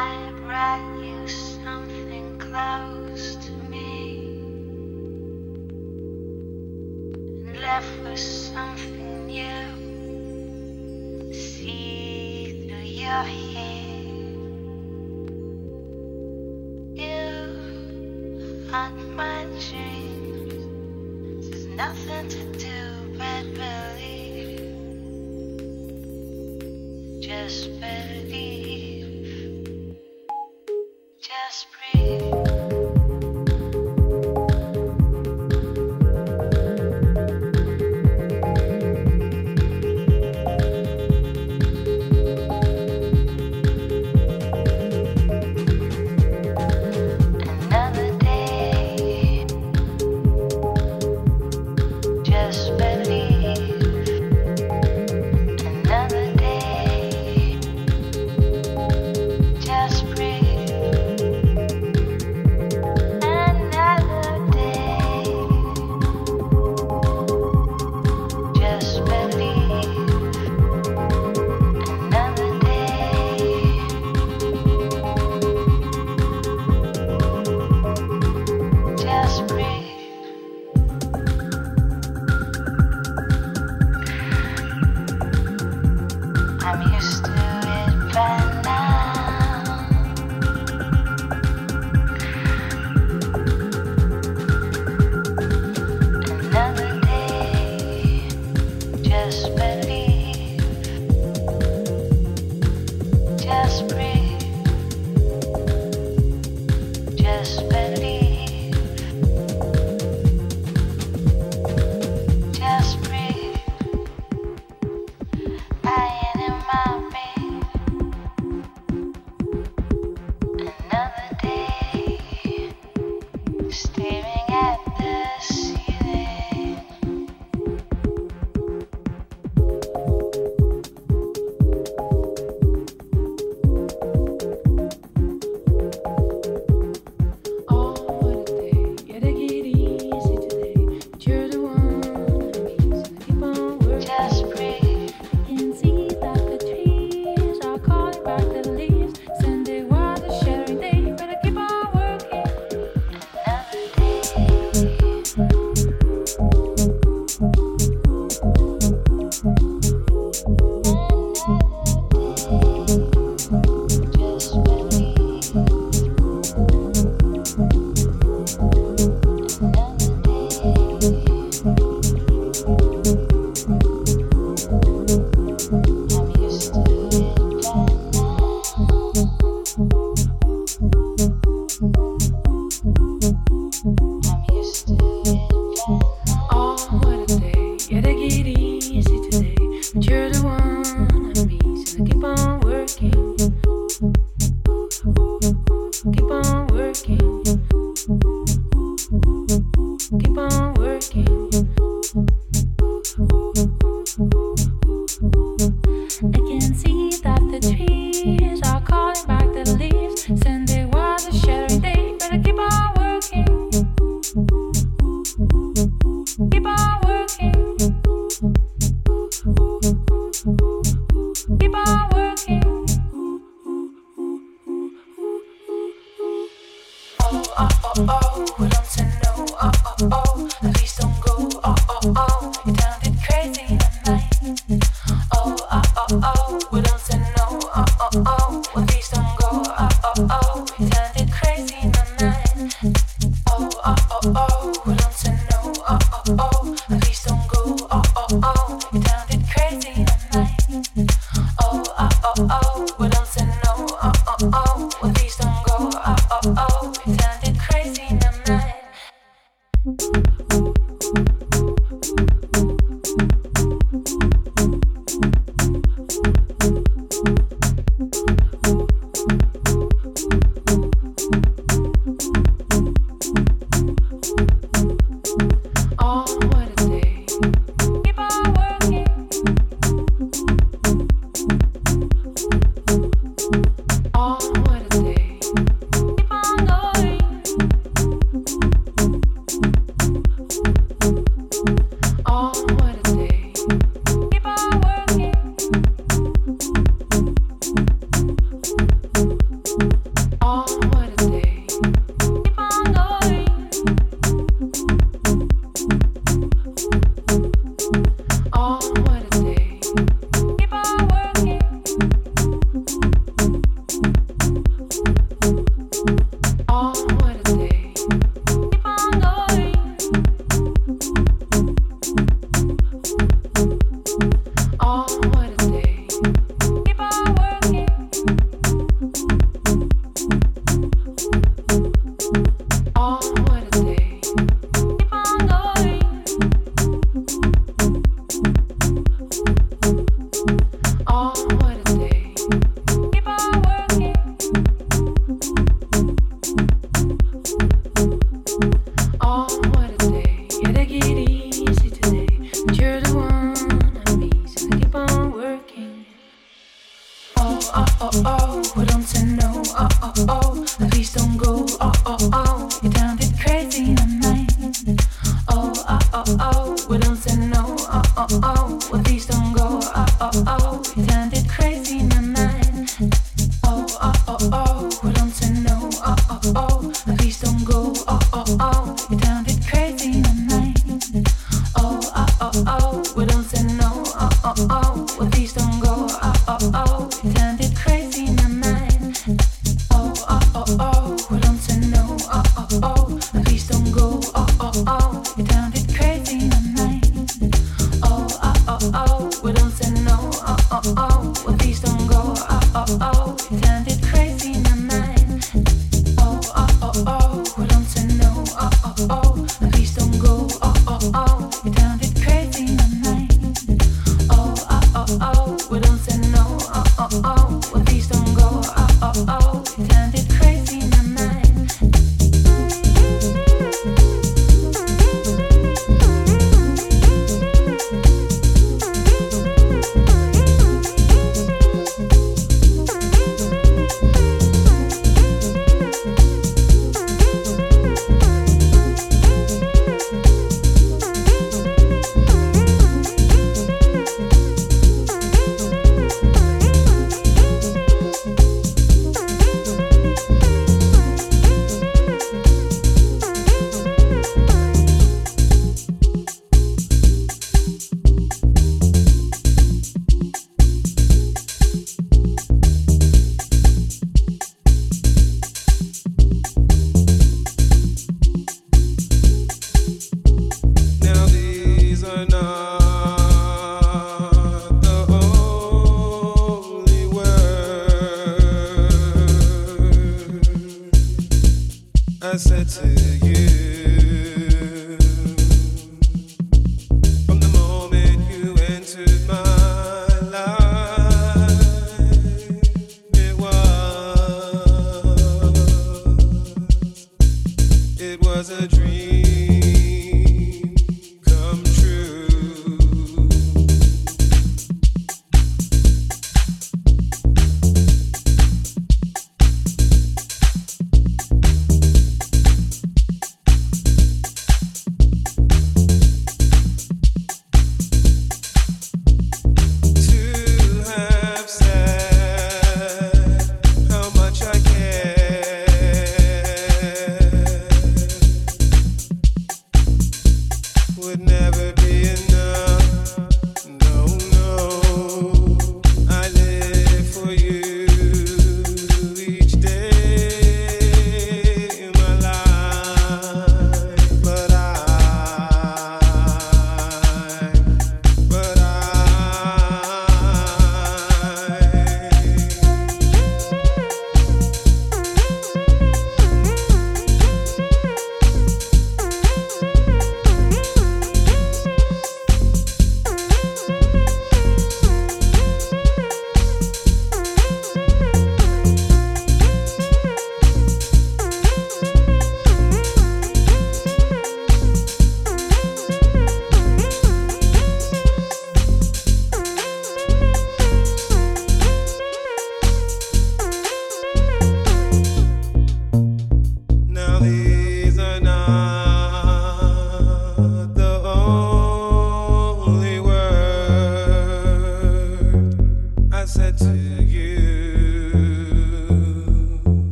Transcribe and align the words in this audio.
I 0.00 0.30
brought 0.46 1.02
you 1.02 1.26
something 1.26 2.38
close 2.38 3.34
to 3.34 3.52
me 3.68 4.28
and 7.44 7.56
left 7.60 7.98
with 8.04 8.20
something 8.20 9.26
new. 9.26 9.72
See 11.32 12.68
through 12.68 12.90
your. 13.02 13.24
You 16.94 17.58
haunt 18.70 19.00
my 19.16 19.46
dreams. 19.66 21.50
There's 21.50 21.66
nothing 21.66 22.28
to 22.28 22.44
do 22.56 22.78
but 23.18 23.44
believe. 23.52 24.62
Just 27.20 27.80
believe. 27.80 28.47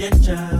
Back 0.00 0.28
and 0.28 0.59